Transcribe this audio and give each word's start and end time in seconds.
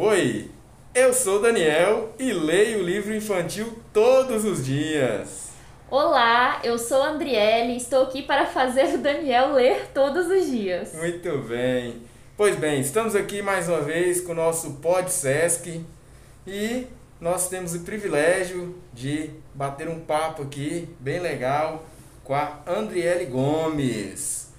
Oi, 0.00 0.48
eu 0.94 1.12
sou 1.12 1.42
Daniel 1.42 2.14
e 2.20 2.32
leio 2.32 2.78
o 2.78 2.82
livro 2.84 3.12
infantil 3.12 3.76
todos 3.92 4.44
os 4.44 4.64
dias. 4.64 5.48
Olá, 5.90 6.60
eu 6.62 6.78
sou 6.78 7.02
a 7.02 7.08
Andriele 7.08 7.72
e 7.72 7.78
estou 7.78 8.04
aqui 8.04 8.22
para 8.22 8.46
fazer 8.46 8.94
o 8.94 8.98
Daniel 8.98 9.54
ler 9.54 9.88
todos 9.92 10.28
os 10.28 10.48
dias. 10.48 10.94
Muito 10.94 11.38
bem. 11.38 12.00
Pois 12.36 12.54
bem, 12.54 12.80
estamos 12.80 13.16
aqui 13.16 13.42
mais 13.42 13.68
uma 13.68 13.80
vez 13.80 14.20
com 14.20 14.30
o 14.30 14.36
nosso 14.36 14.74
Pod 14.74 15.10
Sesc 15.10 15.84
e 16.46 16.86
nós 17.20 17.48
temos 17.48 17.74
o 17.74 17.80
privilégio 17.80 18.80
de 18.92 19.30
bater 19.52 19.88
um 19.88 19.98
papo 19.98 20.42
aqui 20.42 20.88
bem 21.00 21.18
legal 21.18 21.84
com 22.22 22.36
a 22.36 22.60
Andriele 22.64 23.24
Gomes, 23.24 24.52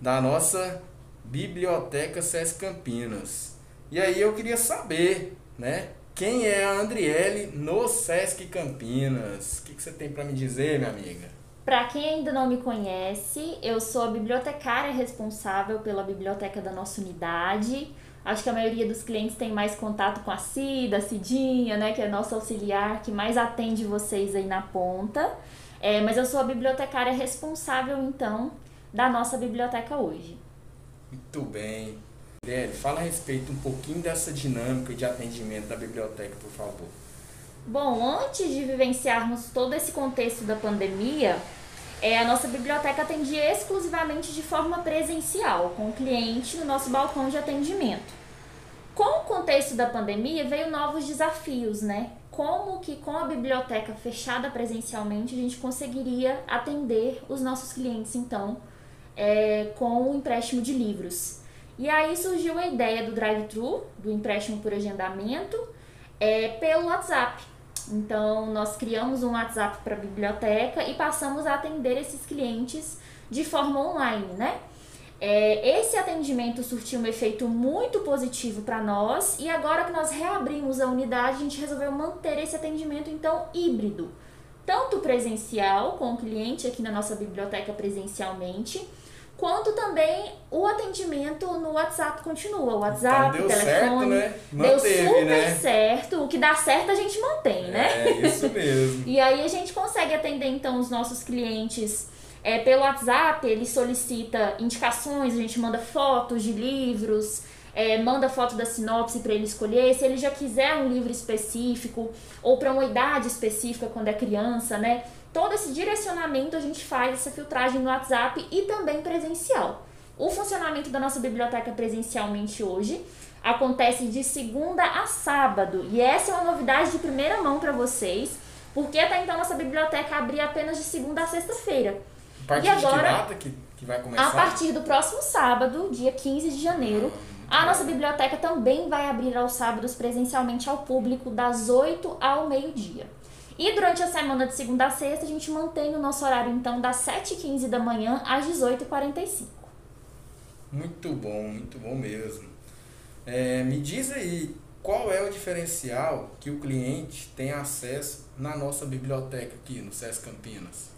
da 0.00 0.22
nossa 0.22 0.80
Biblioteca 1.22 2.22
Sesc 2.22 2.58
Campinas. 2.58 3.59
E 3.90 3.98
aí 3.98 4.20
eu 4.20 4.32
queria 4.34 4.56
saber, 4.56 5.36
né, 5.58 5.88
quem 6.14 6.46
é 6.46 6.64
a 6.64 6.80
Andriele 6.80 7.46
no 7.56 7.88
Sesc 7.88 8.46
Campinas? 8.46 9.58
O 9.58 9.62
que, 9.64 9.74
que 9.74 9.82
você 9.82 9.90
tem 9.90 10.12
para 10.12 10.22
me 10.22 10.32
dizer, 10.32 10.78
minha 10.78 10.90
amiga? 10.92 11.28
Para 11.64 11.86
quem 11.86 12.08
ainda 12.08 12.32
não 12.32 12.46
me 12.46 12.58
conhece, 12.58 13.58
eu 13.60 13.80
sou 13.80 14.02
a 14.02 14.06
bibliotecária 14.08 14.92
responsável 14.92 15.80
pela 15.80 16.04
biblioteca 16.04 16.60
da 16.60 16.70
nossa 16.70 17.00
unidade. 17.00 17.92
Acho 18.24 18.44
que 18.44 18.50
a 18.50 18.52
maioria 18.52 18.86
dos 18.86 19.02
clientes 19.02 19.34
tem 19.34 19.50
mais 19.50 19.74
contato 19.74 20.22
com 20.22 20.30
a 20.30 20.36
Cida, 20.36 20.98
a 20.98 21.00
Cidinha, 21.00 21.76
né, 21.76 21.92
que 21.92 22.00
é 22.00 22.08
nossa 22.08 22.36
auxiliar, 22.36 23.02
que 23.02 23.10
mais 23.10 23.36
atende 23.36 23.84
vocês 23.84 24.36
aí 24.36 24.46
na 24.46 24.62
ponta. 24.62 25.36
É, 25.80 26.00
mas 26.00 26.16
eu 26.16 26.24
sou 26.24 26.38
a 26.38 26.44
bibliotecária 26.44 27.12
responsável, 27.12 27.98
então, 27.98 28.52
da 28.94 29.08
nossa 29.08 29.36
biblioteca 29.36 29.96
hoje. 29.96 30.38
Muito 31.10 31.42
bem. 31.42 31.98
Délio, 32.42 32.74
fala 32.74 33.00
a 33.00 33.02
respeito 33.02 33.52
um 33.52 33.56
pouquinho 33.56 34.00
dessa 34.00 34.32
dinâmica 34.32 34.94
de 34.94 35.04
atendimento 35.04 35.66
da 35.66 35.76
biblioteca, 35.76 36.34
por 36.40 36.50
favor. 36.50 36.88
Bom, 37.66 38.18
antes 38.18 38.48
de 38.48 38.64
vivenciarmos 38.64 39.50
todo 39.52 39.74
esse 39.74 39.92
contexto 39.92 40.44
da 40.44 40.56
pandemia, 40.56 41.36
é, 42.00 42.18
a 42.18 42.24
nossa 42.24 42.48
biblioteca 42.48 43.02
atendia 43.02 43.52
exclusivamente 43.52 44.32
de 44.32 44.40
forma 44.40 44.78
presencial, 44.78 45.74
com 45.76 45.90
o 45.90 45.92
cliente 45.92 46.56
no 46.56 46.64
nosso 46.64 46.88
balcão 46.88 47.28
de 47.28 47.36
atendimento. 47.36 48.10
Com 48.94 49.20
o 49.20 49.24
contexto 49.24 49.74
da 49.74 49.84
pandemia, 49.84 50.48
veio 50.48 50.70
novos 50.70 51.06
desafios, 51.06 51.82
né? 51.82 52.10
Como 52.30 52.80
que 52.80 52.96
com 52.96 53.18
a 53.18 53.26
biblioteca 53.26 53.92
fechada 53.92 54.50
presencialmente 54.50 55.34
a 55.34 55.38
gente 55.38 55.58
conseguiria 55.58 56.42
atender 56.48 57.22
os 57.28 57.42
nossos 57.42 57.74
clientes, 57.74 58.14
então, 58.14 58.56
é, 59.14 59.74
com 59.76 60.10
o 60.10 60.16
empréstimo 60.16 60.62
de 60.62 60.72
livros. 60.72 61.39
E 61.80 61.88
aí 61.88 62.14
surgiu 62.14 62.58
a 62.58 62.66
ideia 62.66 63.04
do 63.04 63.12
drive-thru, 63.12 63.86
do 63.96 64.12
empréstimo 64.12 64.60
por 64.60 64.70
agendamento, 64.70 65.56
é, 66.20 66.48
pelo 66.48 66.88
WhatsApp. 66.88 67.42
Então, 67.90 68.52
nós 68.52 68.76
criamos 68.76 69.22
um 69.22 69.32
WhatsApp 69.32 69.78
para 69.82 69.96
a 69.96 69.98
biblioteca 69.98 70.82
e 70.84 70.92
passamos 70.92 71.46
a 71.46 71.54
atender 71.54 71.96
esses 71.96 72.26
clientes 72.26 72.98
de 73.30 73.42
forma 73.46 73.80
online, 73.80 74.26
né? 74.34 74.60
É, 75.18 75.80
esse 75.80 75.96
atendimento 75.96 76.62
surtiu 76.62 77.00
um 77.00 77.06
efeito 77.06 77.48
muito 77.48 78.00
positivo 78.00 78.60
para 78.60 78.82
nós 78.82 79.38
e 79.38 79.48
agora 79.48 79.84
que 79.84 79.92
nós 79.92 80.10
reabrimos 80.10 80.82
a 80.82 80.86
unidade, 80.86 81.38
a 81.38 81.40
gente 81.40 81.58
resolveu 81.58 81.90
manter 81.90 82.38
esse 82.38 82.54
atendimento 82.54 83.08
então 83.08 83.46
híbrido, 83.54 84.10
tanto 84.66 84.98
presencial 84.98 85.92
com 85.92 86.12
o 86.12 86.16
cliente 86.18 86.66
aqui 86.66 86.82
na 86.82 86.92
nossa 86.92 87.16
biblioteca 87.16 87.72
presencialmente, 87.72 88.86
quanto 89.40 89.72
também 89.72 90.30
o 90.50 90.66
atendimento 90.66 91.46
no 91.54 91.72
WhatsApp 91.72 92.22
continua. 92.22 92.74
O 92.74 92.78
WhatsApp, 92.80 93.38
então, 93.38 93.48
deu 93.48 93.58
telefone. 93.58 94.20
Certo, 94.20 94.30
né? 94.30 94.34
Manteve, 94.52 95.02
deu 95.02 95.06
super 95.06 95.24
né? 95.24 95.54
certo. 95.54 96.22
O 96.22 96.28
que 96.28 96.36
dá 96.36 96.54
certo 96.54 96.90
a 96.90 96.94
gente 96.94 97.18
mantém, 97.18 97.64
né? 97.68 97.88
É, 98.06 98.10
isso 98.26 98.48
mesmo. 98.50 99.02
e 99.08 99.18
aí 99.18 99.42
a 99.42 99.48
gente 99.48 99.72
consegue 99.72 100.12
atender 100.12 100.46
então 100.46 100.78
os 100.78 100.90
nossos 100.90 101.22
clientes 101.22 102.08
é, 102.44 102.58
pelo 102.58 102.82
WhatsApp, 102.82 103.46
ele 103.46 103.66
solicita 103.66 104.56
indicações, 104.58 105.34
a 105.34 105.36
gente 105.38 105.58
manda 105.58 105.78
fotos 105.78 106.42
de 106.42 106.52
livros. 106.52 107.42
É, 107.72 108.02
manda 108.02 108.28
foto 108.28 108.56
da 108.56 108.64
sinopse 108.64 109.20
para 109.20 109.32
ele 109.32 109.44
escolher. 109.44 109.94
Se 109.94 110.04
ele 110.04 110.16
já 110.16 110.30
quiser 110.30 110.74
um 110.74 110.88
livro 110.88 111.10
específico 111.10 112.10
ou 112.42 112.58
para 112.58 112.72
uma 112.72 112.84
idade 112.84 113.28
específica 113.28 113.86
quando 113.86 114.08
é 114.08 114.12
criança, 114.12 114.76
né? 114.76 115.04
Todo 115.32 115.54
esse 115.54 115.72
direcionamento 115.72 116.56
a 116.56 116.60
gente 116.60 116.84
faz 116.84 117.14
essa 117.14 117.30
filtragem 117.30 117.80
no 117.80 117.88
WhatsApp 117.88 118.46
e 118.50 118.62
também 118.62 119.00
presencial. 119.00 119.86
O 120.18 120.28
funcionamento 120.30 120.90
da 120.90 120.98
nossa 120.98 121.20
biblioteca 121.20 121.70
presencialmente 121.72 122.62
hoje 122.62 123.04
acontece 123.42 124.06
de 124.06 124.22
segunda 124.22 124.82
a 124.84 125.06
sábado 125.06 125.86
e 125.90 126.00
essa 126.00 126.32
é 126.32 126.34
uma 126.34 126.50
novidade 126.52 126.90
de 126.90 126.98
primeira 126.98 127.40
mão 127.42 127.58
para 127.58 127.72
vocês, 127.72 128.32
porque 128.74 128.98
até 128.98 129.22
então 129.22 129.38
nossa 129.38 129.54
biblioteca 129.54 130.16
abria 130.16 130.44
apenas 130.44 130.76
de 130.76 130.82
segunda 130.84 131.22
a 131.22 131.26
sexta-feira. 131.26 132.00
A 132.44 132.48
partir 132.48 132.66
E 132.66 132.68
agora- 132.70 133.26
que, 133.38 133.54
que 133.76 133.84
vai 133.84 134.00
começar? 134.02 134.26
A 134.26 134.30
partir 134.30 134.72
do 134.72 134.80
próximo 134.82 135.22
sábado, 135.22 135.88
dia 135.92 136.12
15 136.12 136.50
de 136.50 136.60
janeiro, 136.60 137.10
a 137.48 137.64
nossa 137.64 137.84
biblioteca 137.84 138.36
também 138.36 138.88
vai 138.88 139.08
abrir 139.08 139.36
aos 139.36 139.52
sábados 139.52 139.94
presencialmente 139.94 140.68
ao 140.68 140.78
público 140.78 141.30
das 141.30 141.68
8 141.68 142.16
ao 142.20 142.46
meio-dia. 142.48 143.06
E 143.60 143.74
durante 143.74 144.02
a 144.02 144.06
semana 144.06 144.46
de 144.46 144.54
segunda 144.54 144.86
a 144.86 144.90
sexta, 144.90 145.26
a 145.26 145.28
gente 145.28 145.50
mantém 145.50 145.94
o 145.94 145.98
nosso 145.98 146.24
horário 146.24 146.50
então 146.50 146.80
das 146.80 147.04
7h15 147.04 147.68
da 147.68 147.78
manhã 147.78 148.22
às 148.24 148.46
18h45. 148.46 149.44
Muito 150.72 151.12
bom, 151.12 151.42
muito 151.42 151.78
bom 151.78 151.94
mesmo. 151.94 152.48
É, 153.26 153.62
me 153.62 153.78
diz 153.78 154.10
aí, 154.12 154.56
qual 154.82 155.12
é 155.12 155.20
o 155.20 155.30
diferencial 155.30 156.30
que 156.40 156.48
o 156.48 156.58
cliente 156.58 157.30
tem 157.36 157.52
acesso 157.52 158.24
na 158.38 158.56
nossa 158.56 158.86
biblioteca 158.86 159.54
aqui 159.56 159.82
no 159.82 159.92
SESC 159.92 160.24
Campinas? 160.24 160.88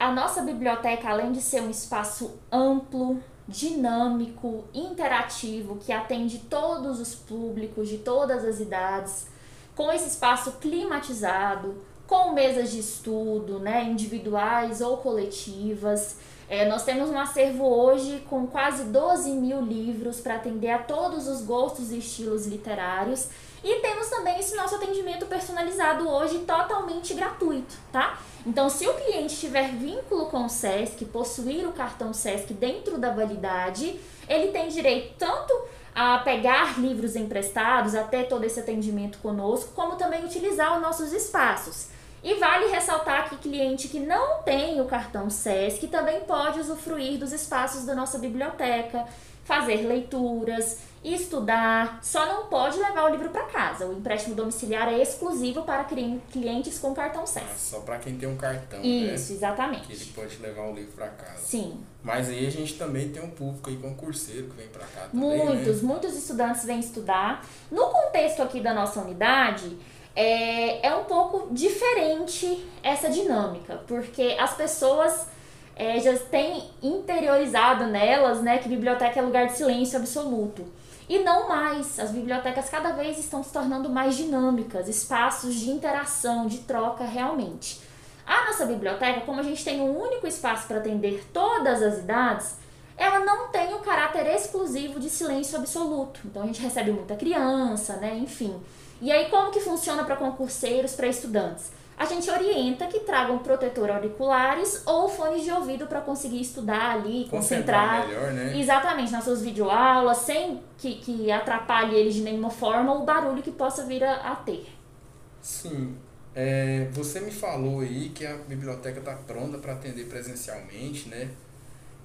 A 0.00 0.10
nossa 0.10 0.42
biblioteca, 0.42 1.10
além 1.10 1.30
de 1.30 1.40
ser 1.40 1.62
um 1.62 1.70
espaço 1.70 2.36
amplo, 2.50 3.22
dinâmico, 3.46 4.64
interativo, 4.74 5.76
que 5.76 5.92
atende 5.92 6.40
todos 6.50 6.98
os 6.98 7.14
públicos 7.14 7.88
de 7.88 7.98
todas 7.98 8.44
as 8.44 8.58
idades, 8.58 9.28
com 9.76 9.92
esse 9.92 10.08
espaço 10.08 10.54
climatizado, 10.60 11.86
com 12.08 12.32
mesas 12.32 12.72
de 12.72 12.80
estudo, 12.80 13.60
né, 13.60 13.84
individuais 13.84 14.80
ou 14.80 14.96
coletivas. 14.96 16.16
É, 16.48 16.66
nós 16.66 16.82
temos 16.82 17.10
um 17.10 17.18
acervo 17.18 17.64
hoje 17.64 18.24
com 18.30 18.46
quase 18.46 18.84
12 18.84 19.30
mil 19.32 19.60
livros 19.60 20.18
para 20.18 20.36
atender 20.36 20.70
a 20.70 20.78
todos 20.78 21.28
os 21.28 21.42
gostos 21.42 21.92
e 21.92 21.98
estilos 21.98 22.46
literários. 22.46 23.28
E 23.62 23.80
temos 23.80 24.08
também 24.08 24.38
esse 24.38 24.56
nosso 24.56 24.76
atendimento 24.76 25.26
personalizado 25.26 26.08
hoje 26.08 26.38
totalmente 26.38 27.12
gratuito, 27.12 27.76
tá? 27.92 28.18
Então, 28.46 28.70
se 28.70 28.88
o 28.88 28.94
cliente 28.94 29.36
tiver 29.36 29.72
vínculo 29.72 30.26
com 30.26 30.46
o 30.46 30.48
SESC, 30.48 31.04
possuir 31.06 31.68
o 31.68 31.72
cartão 31.72 32.14
SESC 32.14 32.54
dentro 32.54 32.96
da 32.96 33.10
validade, 33.10 34.00
ele 34.26 34.50
tem 34.52 34.68
direito 34.68 35.16
tanto 35.18 35.52
a 35.94 36.18
pegar 36.18 36.80
livros 36.80 37.16
emprestados, 37.16 37.94
a 37.94 38.04
ter 38.04 38.28
todo 38.28 38.44
esse 38.44 38.60
atendimento 38.60 39.18
conosco, 39.18 39.72
como 39.74 39.96
também 39.96 40.24
utilizar 40.24 40.76
os 40.76 40.80
nossos 40.80 41.12
espaços. 41.12 41.97
E 42.22 42.34
vale 42.34 42.66
ressaltar 42.68 43.28
que 43.30 43.36
cliente 43.36 43.88
que 43.88 44.00
não 44.00 44.42
tem 44.42 44.80
o 44.80 44.84
cartão 44.86 45.30
SESC 45.30 45.86
também 45.88 46.20
pode 46.20 46.58
usufruir 46.60 47.18
dos 47.18 47.32
espaços 47.32 47.84
da 47.84 47.94
nossa 47.94 48.18
biblioteca, 48.18 49.04
fazer 49.44 49.86
leituras, 49.86 50.78
estudar, 51.02 52.00
só 52.02 52.26
não 52.26 52.46
pode 52.46 52.76
levar 52.78 53.04
o 53.04 53.08
livro 53.08 53.30
para 53.30 53.44
casa. 53.44 53.86
O 53.86 53.92
empréstimo 53.96 54.34
domiciliar 54.34 54.88
é 54.88 55.00
exclusivo 55.00 55.62
para 55.62 55.84
cli- 55.84 56.20
clientes 56.32 56.78
com 56.78 56.92
cartão 56.92 57.22
Ah, 57.22 57.26
SESC. 57.26 57.46
só 57.56 57.80
para 57.80 57.98
quem 57.98 58.16
tem 58.18 58.28
um 58.28 58.36
cartão, 58.36 58.80
Isso, 58.82 59.30
né? 59.30 59.36
exatamente. 59.36 59.86
Que 59.86 59.92
ele 59.92 60.04
pode 60.06 60.36
levar 60.38 60.62
o 60.64 60.74
livro 60.74 60.92
para 60.92 61.06
casa. 61.08 61.38
Sim, 61.38 61.80
Mas 62.02 62.28
aí 62.28 62.46
a 62.46 62.50
gente 62.50 62.74
também 62.74 63.08
tem 63.10 63.22
um 63.22 63.30
público 63.30 63.70
aí 63.70 63.76
concurseiro 63.76 64.48
que 64.48 64.56
vem 64.56 64.68
para 64.68 64.84
cá 64.86 65.08
também, 65.10 65.44
muitos, 65.46 65.82
né? 65.82 65.88
muitos 65.88 66.16
estudantes 66.16 66.64
vêm 66.64 66.80
estudar. 66.80 67.44
No 67.70 67.86
contexto 67.88 68.42
aqui 68.42 68.60
da 68.60 68.72
nossa 68.74 69.00
unidade, 69.00 69.76
é, 70.20 70.84
é 70.84 70.96
um 70.96 71.04
pouco 71.04 71.54
diferente 71.54 72.68
essa 72.82 73.08
dinâmica, 73.08 73.84
porque 73.86 74.36
as 74.36 74.52
pessoas 74.52 75.28
é, 75.76 76.00
já 76.00 76.18
têm 76.18 76.70
interiorizado 76.82 77.86
nelas, 77.86 78.42
né, 78.42 78.58
que 78.58 78.68
biblioteca 78.68 79.20
é 79.20 79.22
lugar 79.22 79.46
de 79.46 79.56
silêncio 79.56 79.96
absoluto. 79.96 80.66
E 81.08 81.20
não 81.20 81.48
mais. 81.48 82.00
As 82.00 82.10
bibliotecas 82.10 82.68
cada 82.68 82.90
vez 82.90 83.16
estão 83.16 83.44
se 83.44 83.52
tornando 83.52 83.88
mais 83.88 84.16
dinâmicas, 84.16 84.88
espaços 84.88 85.54
de 85.54 85.70
interação, 85.70 86.48
de 86.48 86.58
troca 86.58 87.04
realmente. 87.04 87.80
A 88.26 88.46
nossa 88.46 88.66
biblioteca, 88.66 89.20
como 89.20 89.38
a 89.38 89.44
gente 89.44 89.64
tem 89.64 89.80
um 89.80 89.96
único 89.96 90.26
espaço 90.26 90.66
para 90.66 90.78
atender 90.78 91.24
todas 91.32 91.80
as 91.80 91.98
idades, 91.98 92.56
ela 92.98 93.20
não 93.20 93.48
tem 93.48 93.72
o 93.74 93.78
caráter 93.78 94.26
exclusivo 94.26 94.98
de 94.98 95.08
silêncio 95.08 95.56
absoluto. 95.56 96.20
Então 96.24 96.42
a 96.42 96.46
gente 96.46 96.60
recebe 96.60 96.90
muita 96.90 97.16
criança, 97.16 97.96
né? 97.96 98.16
Enfim. 98.16 98.60
E 99.00 99.12
aí 99.12 99.30
como 99.30 99.50
que 99.50 99.60
funciona 99.60 100.04
para 100.04 100.16
concurseiros, 100.16 100.94
para 100.94 101.06
estudantes? 101.06 101.70
a 101.98 102.04
gente 102.04 102.30
orienta 102.30 102.86
que 102.86 103.00
tragam 103.00 103.38
protetor 103.38 103.90
auriculares 103.90 104.82
ou 104.86 105.08
fones 105.08 105.42
de 105.42 105.50
ouvido 105.50 105.88
para 105.88 106.00
conseguir 106.00 106.40
estudar 106.40 106.92
ali, 106.92 107.26
concentrar, 107.28 108.02
concentrar 108.02 108.06
melhor, 108.06 108.32
né? 108.32 108.58
exatamente 108.58 109.10
nas 109.10 109.24
suas 109.24 109.42
videoaulas, 109.42 110.18
sem 110.18 110.62
que, 110.76 110.94
que 110.94 111.32
atrapalhe 111.32 111.96
eles 111.96 112.14
de 112.14 112.20
nenhuma 112.20 112.50
forma 112.50 112.94
o 112.94 113.04
barulho 113.04 113.42
que 113.42 113.50
possa 113.50 113.84
vir 113.84 114.04
a, 114.04 114.32
a 114.32 114.36
ter. 114.36 114.68
Sim. 115.42 115.96
É, 116.36 116.86
você 116.92 117.18
me 117.18 117.32
falou 117.32 117.80
aí 117.80 118.10
que 118.10 118.24
a 118.24 118.36
biblioteca 118.36 119.00
está 119.00 119.14
pronta 119.14 119.58
para 119.58 119.72
atender 119.72 120.04
presencialmente, 120.04 121.08
né? 121.08 121.30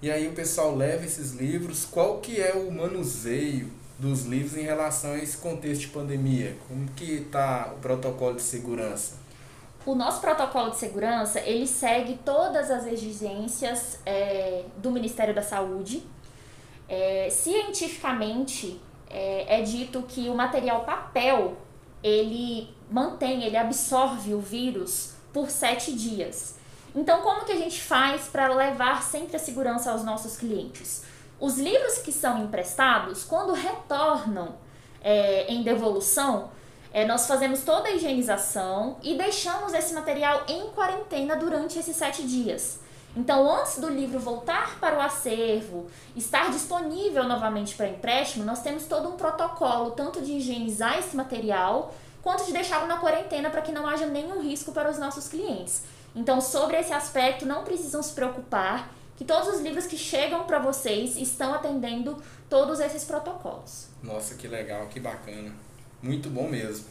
E 0.03 0.11
aí 0.11 0.27
o 0.27 0.33
pessoal 0.33 0.75
leva 0.75 1.05
esses 1.05 1.31
livros. 1.31 1.85
Qual 1.85 2.17
que 2.17 2.41
é 2.41 2.51
o 2.51 2.69
manuseio 2.69 3.71
dos 3.97 4.25
livros 4.25 4.57
em 4.57 4.63
relação 4.63 5.13
a 5.13 5.17
esse 5.17 5.38
contexto 5.38 5.79
de 5.79 5.88
pandemia? 5.88 6.57
Como 6.67 6.89
que 6.89 7.09
está 7.19 7.71
o 7.73 7.79
protocolo 7.79 8.35
de 8.35 8.41
segurança? 8.41 9.15
O 9.85 9.95
nosso 9.95 10.19
protocolo 10.19 10.71
de 10.71 10.75
segurança, 10.75 11.39
ele 11.39 11.65
segue 11.65 12.19
todas 12.25 12.69
as 12.69 12.85
exigências 12.85 13.97
é, 14.05 14.65
do 14.75 14.91
Ministério 14.91 15.33
da 15.33 15.41
Saúde. 15.41 16.03
É, 16.89 17.29
cientificamente, 17.31 18.81
é, 19.09 19.59
é 19.59 19.61
dito 19.61 20.01
que 20.01 20.27
o 20.27 20.35
material 20.35 20.83
papel, 20.83 21.55
ele 22.03 22.75
mantém, 22.91 23.45
ele 23.45 23.55
absorve 23.55 24.33
o 24.33 24.41
vírus 24.41 25.13
por 25.31 25.50
sete 25.50 25.94
dias. 25.94 26.61
Então, 26.95 27.22
como 27.22 27.45
que 27.45 27.51
a 27.51 27.57
gente 27.57 27.81
faz 27.81 28.28
para 28.28 28.54
levar 28.54 29.01
sempre 29.01 29.36
a 29.36 29.40
segurança 29.40 29.92
aos 29.92 30.04
nossos 30.04 30.38
clientes? 30.38 31.04
Os 31.40 31.57
livros 31.57 31.98
que 31.98 32.12
são 32.12 32.44
emprestados, 32.44 33.24
quando 33.24 33.54
retornam 33.54 34.56
é, 35.01 35.51
em 35.51 35.63
devolução, 35.63 36.51
é, 36.94 37.06
nós 37.06 37.25
fazemos 37.25 37.63
toda 37.63 37.90
a 37.90 37.92
higienização 37.92 38.98
e 39.01 39.18
deixamos 39.18 39.74
esse 39.74 39.94
material 39.94 40.44
em 40.48 40.69
quarentena 40.69 41.36
durante 41.36 41.80
esses 41.80 41.95
sete 41.95 42.22
dias. 42.22 42.80
Então, 43.16 43.51
antes 43.51 43.80
do 43.80 43.89
livro 43.89 44.19
voltar 44.19 44.80
para 44.80 44.98
o 44.98 45.01
acervo, 45.01 45.88
estar 46.16 46.51
disponível 46.51 47.24
novamente 47.24 47.75
para 47.75 47.88
empréstimo, 47.88 48.46
nós 48.46 48.62
temos 48.62 48.86
todo 48.86 49.10
um 49.10 49.18
protocolo, 49.18 49.92
tanto 49.92 50.22
de 50.22 50.34
higienizar 50.34 50.98
esse 50.98 51.16
material, 51.16 51.94
quanto 52.24 52.46
de 52.46 52.54
deixá-lo 52.54 52.88
na 52.88 52.98
quarentena 52.98 53.50
para 53.50 53.62
que 53.62 53.72
não 53.72 53.86
haja 53.86 54.06
nenhum 54.06 54.42
risco 54.42 54.72
para 54.72 54.89
os 54.89 54.98
nossos 54.98 55.28
clientes. 55.28 55.84
Então, 56.15 56.39
sobre 56.39 56.77
esse 56.77 56.94
aspecto, 56.94 57.45
não 57.45 57.63
precisam 57.63 58.01
se 58.04 58.13
preocupar, 58.13 58.94
que 59.15 59.24
todos 59.24 59.48
os 59.56 59.62
livros 59.62 59.86
que 59.86 59.98
chegam 59.98 60.45
para 60.45 60.60
vocês 60.60 61.15
estão 61.18 61.54
atendendo 61.54 62.21
todos 62.50 62.80
esses 62.80 63.04
protocolos. 63.04 63.88
Nossa, 64.01 64.36
que 64.36 64.48
legal, 64.48 64.88
que 64.88 65.00
bacana. 65.00 65.51
Muito 66.01 66.30
bom 66.30 66.48
mesmo. 66.48 66.86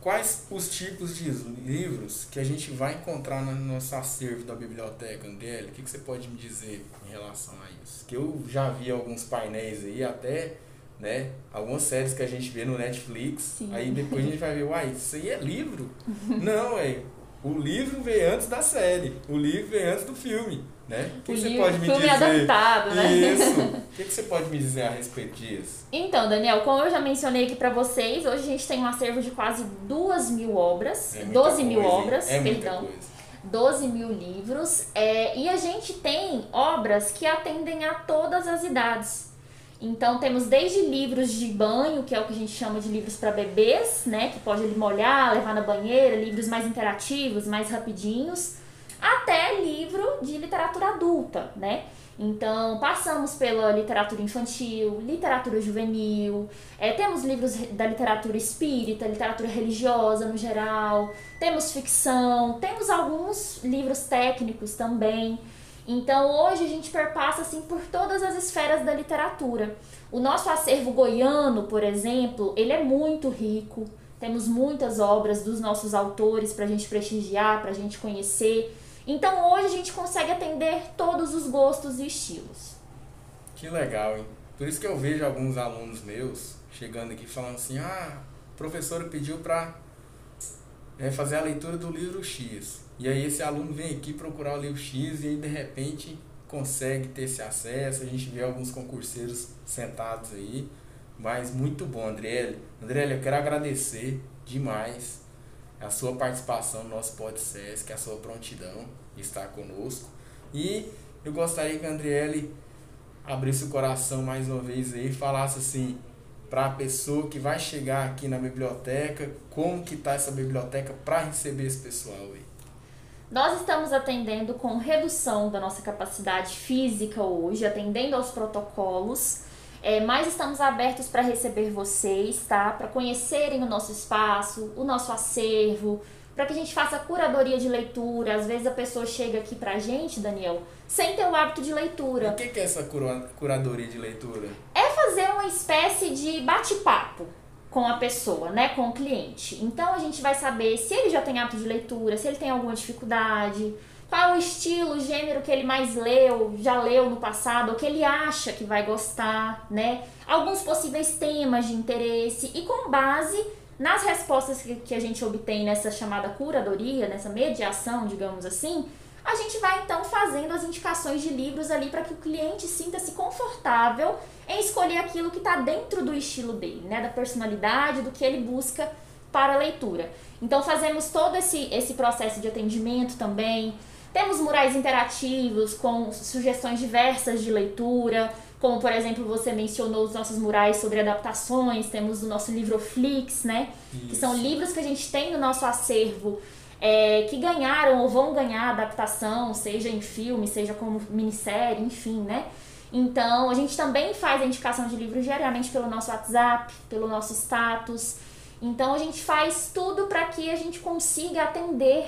Quais 0.00 0.46
os 0.50 0.68
tipos 0.68 1.16
de 1.16 1.30
livros 1.30 2.26
que 2.28 2.40
a 2.40 2.44
gente 2.44 2.72
vai 2.72 2.94
encontrar 2.94 3.40
no 3.40 3.54
nosso 3.54 3.94
acervo 3.94 4.42
da 4.42 4.54
biblioteca, 4.54 5.28
André? 5.28 5.62
O 5.62 5.68
que, 5.68 5.80
que 5.80 5.88
você 5.88 5.98
pode 5.98 6.26
me 6.26 6.36
dizer 6.36 6.84
em 7.06 7.10
relação 7.10 7.54
a 7.54 7.84
isso? 7.84 8.04
Que 8.06 8.16
eu 8.16 8.42
já 8.48 8.68
vi 8.70 8.90
alguns 8.90 9.22
painéis 9.22 9.84
aí, 9.84 10.02
até 10.02 10.56
né, 10.98 11.30
algumas 11.52 11.82
séries 11.82 12.14
que 12.14 12.22
a 12.22 12.26
gente 12.26 12.50
vê 12.50 12.64
no 12.64 12.76
Netflix. 12.76 13.42
Sim. 13.58 13.72
Aí 13.72 13.92
depois 13.92 14.24
a 14.24 14.28
gente 14.28 14.38
vai 14.38 14.54
ver, 14.56 14.64
uai, 14.64 14.90
isso 14.90 15.14
aí 15.14 15.30
é 15.30 15.38
livro? 15.38 15.88
Não, 16.42 16.76
é. 16.76 17.00
O 17.44 17.58
livro 17.58 18.00
veio 18.02 18.34
antes 18.34 18.46
da 18.46 18.62
série, 18.62 19.16
o 19.28 19.36
livro 19.36 19.70
veio 19.70 19.92
antes 19.92 20.04
do 20.04 20.14
filme. 20.14 20.64
Né? 20.88 21.10
O 21.18 21.22
que, 21.22 21.32
o 21.32 21.34
que 21.34 21.40
você 21.40 21.56
pode 21.56 21.78
me 21.78 21.86
filme 21.86 22.00
dizer? 22.00 22.10
adaptado, 22.10 22.94
né? 22.94 23.12
Isso. 23.12 23.82
O 23.92 23.94
que, 23.94 24.04
que 24.04 24.12
você 24.12 24.22
pode 24.22 24.48
me 24.48 24.56
dizer 24.56 24.82
a 24.84 24.90
respeito 24.90 25.34
disso? 25.34 25.86
Então, 25.92 26.26
Daniel, 26.26 26.62
como 26.62 26.82
eu 26.82 26.90
já 26.90 26.98
mencionei 26.98 27.44
aqui 27.44 27.54
para 27.54 27.68
vocês, 27.68 28.24
hoje 28.24 28.38
a 28.38 28.46
gente 28.46 28.66
tem 28.66 28.80
um 28.80 28.86
acervo 28.86 29.20
de 29.20 29.30
quase 29.30 29.64
duas 29.86 30.30
mil 30.30 30.56
obras, 30.56 31.14
é 31.14 31.24
12 31.24 31.62
mil 31.62 31.82
coisa, 31.82 31.96
obras, 31.96 32.30
é 32.30 32.40
perdão. 32.40 32.88
12 33.44 33.88
mil 33.88 34.10
livros, 34.10 34.86
é, 34.94 35.36
e 35.36 35.46
a 35.46 35.58
gente 35.58 35.92
tem 35.94 36.46
obras 36.52 37.12
que 37.12 37.26
atendem 37.26 37.84
a 37.84 37.94
todas 37.94 38.48
as 38.48 38.64
idades. 38.64 39.31
Então 39.82 40.20
temos 40.20 40.46
desde 40.46 40.82
livros 40.82 41.32
de 41.32 41.46
banho, 41.46 42.04
que 42.04 42.14
é 42.14 42.20
o 42.20 42.24
que 42.24 42.32
a 42.32 42.36
gente 42.36 42.52
chama 42.52 42.80
de 42.80 42.88
livros 42.88 43.16
para 43.16 43.32
bebês, 43.32 44.04
né, 44.06 44.28
que 44.28 44.38
pode 44.38 44.62
ele 44.62 44.78
molhar, 44.78 45.34
levar 45.34 45.52
na 45.52 45.60
banheira, 45.60 46.14
livros 46.14 46.46
mais 46.46 46.64
interativos, 46.64 47.48
mais 47.48 47.68
rapidinhos, 47.68 48.58
até 49.00 49.60
livro 49.60 50.18
de 50.22 50.38
literatura 50.38 50.90
adulta, 50.90 51.50
né? 51.56 51.82
Então, 52.16 52.78
passamos 52.78 53.34
pela 53.34 53.72
literatura 53.72 54.22
infantil, 54.22 55.00
literatura 55.00 55.60
juvenil, 55.60 56.48
é, 56.78 56.92
temos 56.92 57.24
livros 57.24 57.56
da 57.72 57.86
literatura 57.86 58.36
espírita, 58.36 59.08
literatura 59.08 59.48
religiosa 59.48 60.26
no 60.26 60.36
geral, 60.36 61.12
temos 61.40 61.72
ficção, 61.72 62.60
temos 62.60 62.88
alguns 62.88 63.64
livros 63.64 64.04
técnicos 64.04 64.74
também. 64.74 65.40
Então, 65.86 66.30
hoje 66.44 66.64
a 66.64 66.68
gente 66.68 66.90
perpassa 66.90 67.42
assim 67.42 67.62
por 67.62 67.80
todas 67.90 68.22
as 68.22 68.36
esferas 68.36 68.84
da 68.84 68.94
literatura. 68.94 69.76
O 70.10 70.20
nosso 70.20 70.48
acervo 70.48 70.92
goiano, 70.92 71.64
por 71.64 71.82
exemplo, 71.82 72.54
ele 72.56 72.72
é 72.72 72.82
muito 72.82 73.28
rico. 73.28 73.84
Temos 74.20 74.46
muitas 74.46 75.00
obras 75.00 75.42
dos 75.42 75.60
nossos 75.60 75.94
autores 75.94 76.52
para 76.52 76.64
a 76.64 76.68
gente 76.68 76.88
prestigiar, 76.88 77.60
para 77.60 77.70
a 77.70 77.74
gente 77.74 77.98
conhecer. 77.98 78.76
Então 79.04 79.52
hoje 79.52 79.66
a 79.66 79.70
gente 79.70 79.92
consegue 79.92 80.30
atender 80.30 80.80
todos 80.96 81.34
os 81.34 81.48
gostos 81.48 81.98
e 81.98 82.06
estilos. 82.06 82.76
Que 83.56 83.68
legal, 83.68 84.16
hein? 84.16 84.26
Por 84.56 84.68
isso 84.68 84.80
que 84.80 84.86
eu 84.86 84.96
vejo 84.96 85.24
alguns 85.24 85.56
alunos 85.56 86.02
meus 86.04 86.54
chegando 86.70 87.12
aqui 87.12 87.26
falando 87.26 87.56
assim: 87.56 87.78
ah, 87.78 88.22
professor 88.56 89.04
pediu 89.08 89.38
para 89.38 89.74
é, 91.02 91.10
fazer 91.10 91.34
a 91.34 91.40
leitura 91.40 91.76
do 91.76 91.90
livro 91.90 92.22
X. 92.22 92.80
E 92.96 93.08
aí 93.08 93.26
esse 93.26 93.42
aluno 93.42 93.72
vem 93.72 93.96
aqui 93.96 94.12
procurar 94.12 94.56
o 94.56 94.62
livro 94.62 94.78
X 94.78 95.24
e 95.24 95.28
aí 95.28 95.36
de 95.36 95.48
repente 95.48 96.16
consegue 96.46 97.08
ter 97.08 97.22
esse 97.24 97.42
acesso. 97.42 98.04
A 98.04 98.06
gente 98.06 98.30
vê 98.30 98.44
alguns 98.44 98.70
concurseiros 98.70 99.48
sentados 99.66 100.32
aí. 100.32 100.68
Mas 101.18 101.52
muito 101.52 101.84
bom, 101.84 102.06
André. 102.06 102.54
André, 102.80 103.12
eu 103.12 103.20
quero 103.20 103.34
agradecer 103.34 104.20
demais 104.46 105.22
a 105.80 105.90
sua 105.90 106.14
participação 106.14 106.84
no 106.84 106.90
nosso 106.90 107.16
podcast, 107.16 107.92
a 107.92 107.96
sua 107.96 108.18
prontidão 108.18 108.86
estar 109.16 109.48
conosco. 109.48 110.08
E 110.54 110.88
eu 111.24 111.32
gostaria 111.32 111.80
que 111.80 111.86
a 111.86 111.90
Andriele 111.90 112.54
abrisse 113.24 113.64
o 113.64 113.68
coração 113.68 114.22
mais 114.22 114.48
uma 114.48 114.60
vez 114.60 114.94
aí 114.94 115.08
e 115.08 115.12
falasse 115.12 115.58
assim 115.58 115.98
para 116.52 116.66
a 116.66 116.70
pessoa 116.70 117.28
que 117.28 117.38
vai 117.38 117.58
chegar 117.58 118.04
aqui 118.04 118.28
na 118.28 118.36
biblioteca, 118.36 119.30
como 119.48 119.82
que 119.82 119.94
está 119.94 120.12
essa 120.12 120.30
biblioteca 120.30 120.92
para 121.02 121.20
receber 121.20 121.64
esse 121.64 121.78
pessoal 121.78 122.14
aí. 122.34 122.42
Nós 123.30 123.58
estamos 123.58 123.90
atendendo 123.90 124.52
com 124.52 124.76
redução 124.76 125.48
da 125.48 125.58
nossa 125.58 125.80
capacidade 125.80 126.54
física 126.54 127.22
hoje, 127.22 127.64
atendendo 127.64 128.16
aos 128.16 128.32
protocolos 128.32 129.44
é, 129.82 129.98
mas 130.00 130.28
estamos 130.28 130.60
abertos 130.60 131.08
para 131.08 131.22
receber 131.22 131.70
vocês, 131.70 132.44
tá? 132.46 132.70
Para 132.70 132.86
conhecerem 132.86 133.62
o 133.64 133.66
nosso 133.66 133.90
espaço, 133.90 134.72
o 134.76 134.84
nosso 134.84 135.10
acervo, 135.10 136.00
para 136.36 136.46
que 136.46 136.52
a 136.52 136.56
gente 136.56 136.72
faça 136.72 137.00
curadoria 137.00 137.58
de 137.58 137.68
leitura. 137.68 138.36
Às 138.36 138.46
vezes 138.46 138.66
a 138.66 138.70
pessoa 138.70 139.04
chega 139.04 139.38
aqui 139.38 139.56
pra 139.56 139.80
gente, 139.80 140.20
Daniel, 140.20 140.62
sem 140.86 141.16
ter 141.16 141.24
o 141.24 141.34
hábito 141.34 141.62
de 141.62 141.74
leitura. 141.74 142.30
O 142.30 142.36
que, 142.36 142.48
que 142.48 142.60
é 142.60 142.62
essa 142.62 142.84
cura 142.84 143.28
curadoria 143.36 143.88
de 143.88 143.98
leitura? 143.98 144.48
É 144.72 144.81
fazer 145.12 145.30
uma 145.30 145.46
espécie 145.46 146.10
de 146.10 146.40
bate-papo 146.40 147.26
com 147.70 147.86
a 147.86 147.98
pessoa, 147.98 148.50
né, 148.50 148.70
com 148.70 148.88
o 148.88 148.92
cliente. 148.92 149.62
Então 149.62 149.94
a 149.94 149.98
gente 149.98 150.22
vai 150.22 150.34
saber 150.34 150.78
se 150.78 150.94
ele 150.94 151.10
já 151.10 151.20
tem 151.20 151.38
hábito 151.38 151.58
de 151.58 151.68
leitura, 151.68 152.16
se 152.16 152.28
ele 152.28 152.38
tem 152.38 152.48
alguma 152.48 152.74
dificuldade, 152.74 153.74
qual 154.08 154.32
o 154.32 154.38
estilo, 154.38 154.92
o 154.92 155.00
gênero 155.00 155.42
que 155.42 155.50
ele 155.50 155.64
mais 155.64 155.94
leu, 155.94 156.54
já 156.58 156.80
leu 156.80 157.10
no 157.10 157.16
passado, 157.16 157.72
o 157.72 157.74
que 157.74 157.84
ele 157.84 158.02
acha 158.02 158.52
que 158.52 158.64
vai 158.64 158.86
gostar, 158.86 159.66
né? 159.70 160.02
Alguns 160.26 160.62
possíveis 160.62 161.14
temas 161.16 161.66
de 161.66 161.74
interesse 161.74 162.50
e 162.54 162.62
com 162.62 162.90
base 162.90 163.42
nas 163.78 164.02
respostas 164.04 164.62
que, 164.62 164.76
que 164.76 164.94
a 164.94 165.00
gente 165.00 165.22
obtém 165.22 165.64
nessa 165.64 165.90
chamada 165.90 166.30
curadoria, 166.30 167.06
nessa 167.06 167.28
mediação, 167.28 168.06
digamos 168.06 168.46
assim, 168.46 168.86
a 169.24 169.34
gente 169.36 169.58
vai 169.58 169.82
então 169.82 170.04
fazendo 170.04 170.52
as 170.52 170.64
indicações 170.64 171.22
de 171.22 171.28
livros 171.28 171.70
ali 171.70 171.88
para 171.88 172.02
que 172.02 172.12
o 172.12 172.16
cliente 172.16 172.66
sinta-se 172.66 173.12
confortável 173.12 174.16
em 174.48 174.60
escolher 174.60 174.98
aquilo 174.98 175.30
que 175.30 175.38
está 175.38 175.56
dentro 175.56 176.04
do 176.04 176.14
estilo 176.14 176.54
dele, 176.54 176.86
né? 176.88 177.00
Da 177.00 177.08
personalidade, 177.08 178.02
do 178.02 178.10
que 178.10 178.24
ele 178.24 178.40
busca 178.40 178.90
para 179.30 179.54
a 179.54 179.58
leitura. 179.58 180.10
Então 180.40 180.62
fazemos 180.62 181.08
todo 181.08 181.36
esse, 181.36 181.72
esse 181.72 181.94
processo 181.94 182.40
de 182.40 182.48
atendimento 182.48 183.16
também, 183.16 183.74
temos 184.12 184.38
murais 184.38 184.76
interativos 184.76 185.72
com 185.72 186.12
sugestões 186.12 186.78
diversas 186.78 187.42
de 187.42 187.50
leitura, 187.50 188.32
como 188.60 188.78
por 188.78 188.92
exemplo 188.92 189.24
você 189.24 189.52
mencionou 189.52 190.04
os 190.04 190.12
nossos 190.12 190.36
murais 190.38 190.76
sobre 190.76 191.00
adaptações, 191.00 191.88
temos 191.88 192.22
o 192.22 192.26
nosso 192.26 192.52
livro 192.52 192.78
Flix, 192.78 193.44
né? 193.44 193.70
Isso. 193.92 194.06
Que 194.08 194.16
são 194.16 194.36
livros 194.36 194.72
que 194.72 194.80
a 194.80 194.82
gente 194.82 195.10
tem 195.10 195.32
no 195.32 195.38
nosso 195.38 195.64
acervo 195.64 196.40
é, 196.84 197.28
que 197.30 197.36
ganharam 197.36 198.02
ou 198.02 198.08
vão 198.08 198.34
ganhar 198.34 198.70
adaptação, 198.70 199.54
seja 199.54 199.88
em 199.88 200.00
filme, 200.00 200.48
seja 200.48 200.74
como 200.74 201.00
minissérie, 201.10 201.84
enfim, 201.84 202.22
né? 202.22 202.44
Então, 202.92 203.48
a 203.48 203.54
gente 203.54 203.76
também 203.76 204.12
faz 204.12 204.42
a 204.42 204.46
indicação 204.46 204.88
de 204.88 204.96
livros 204.96 205.22
diariamente 205.22 205.70
pelo 205.70 205.86
nosso 205.86 206.10
WhatsApp, 206.10 206.74
pelo 206.90 207.06
nosso 207.06 207.32
status. 207.34 208.16
Então, 208.60 208.94
a 208.94 208.98
gente 208.98 209.22
faz 209.22 209.70
tudo 209.72 210.08
para 210.08 210.26
que 210.26 210.50
a 210.50 210.56
gente 210.56 210.80
consiga 210.80 211.44
atender 211.44 212.04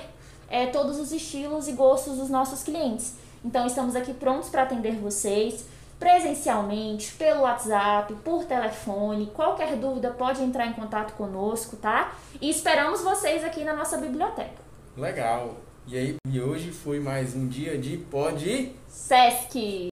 é, 0.51 0.67
todos 0.67 0.99
os 0.99 1.13
estilos 1.13 1.69
e 1.69 1.73
gostos 1.73 2.19
dos 2.19 2.29
nossos 2.29 2.65
clientes. 2.65 3.15
Então, 3.45 3.69
estamos 3.69 3.95
aqui 3.95 4.13
prontos 4.13 4.49
para 4.49 4.65
atender 4.65 4.97
vocês 4.97 5.67
presencialmente, 6.01 7.13
pelo 7.13 7.43
WhatsApp, 7.43 8.13
por 8.25 8.45
telefone. 8.45 9.31
Qualquer 9.33 9.77
dúvida 9.77 10.11
pode 10.11 10.43
entrar 10.43 10.67
em 10.67 10.73
contato 10.73 11.15
conosco, 11.15 11.77
tá? 11.77 12.13
E 12.41 12.51
esperamos 12.51 13.03
vocês 13.03 13.45
aqui 13.45 13.63
na 13.63 13.73
nossa 13.73 13.97
biblioteca. 13.97 14.64
Legal. 14.97 15.57
E 15.89 15.99
aí, 15.99 16.17
e 16.31 16.41
hoje 16.41 16.71
foi 16.71 17.01
mais 17.01 17.35
um 17.35 17.49
dia 17.49 17.77
de 17.77 17.97
Pod 17.97 18.73
Sesc. 18.89 19.83